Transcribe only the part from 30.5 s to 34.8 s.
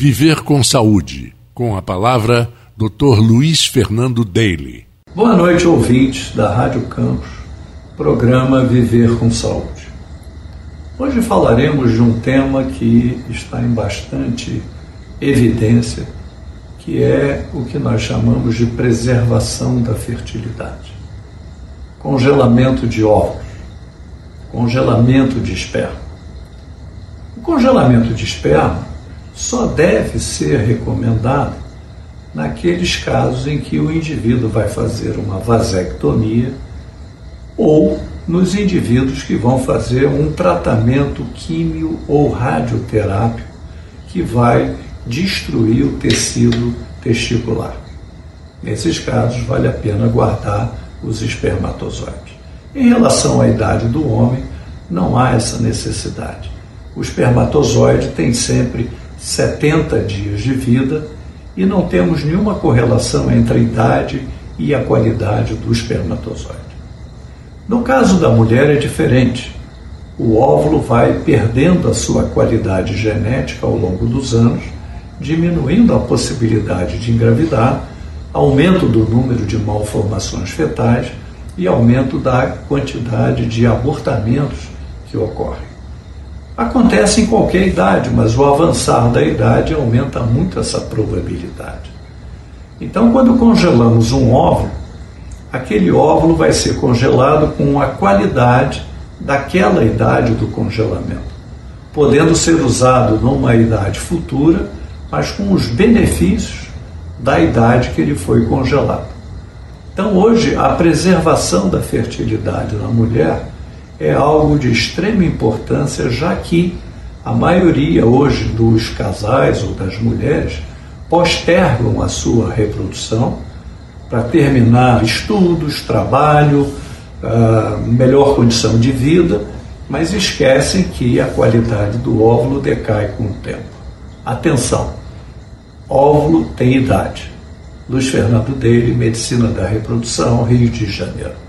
recomendado naqueles casos em que o indivíduo vai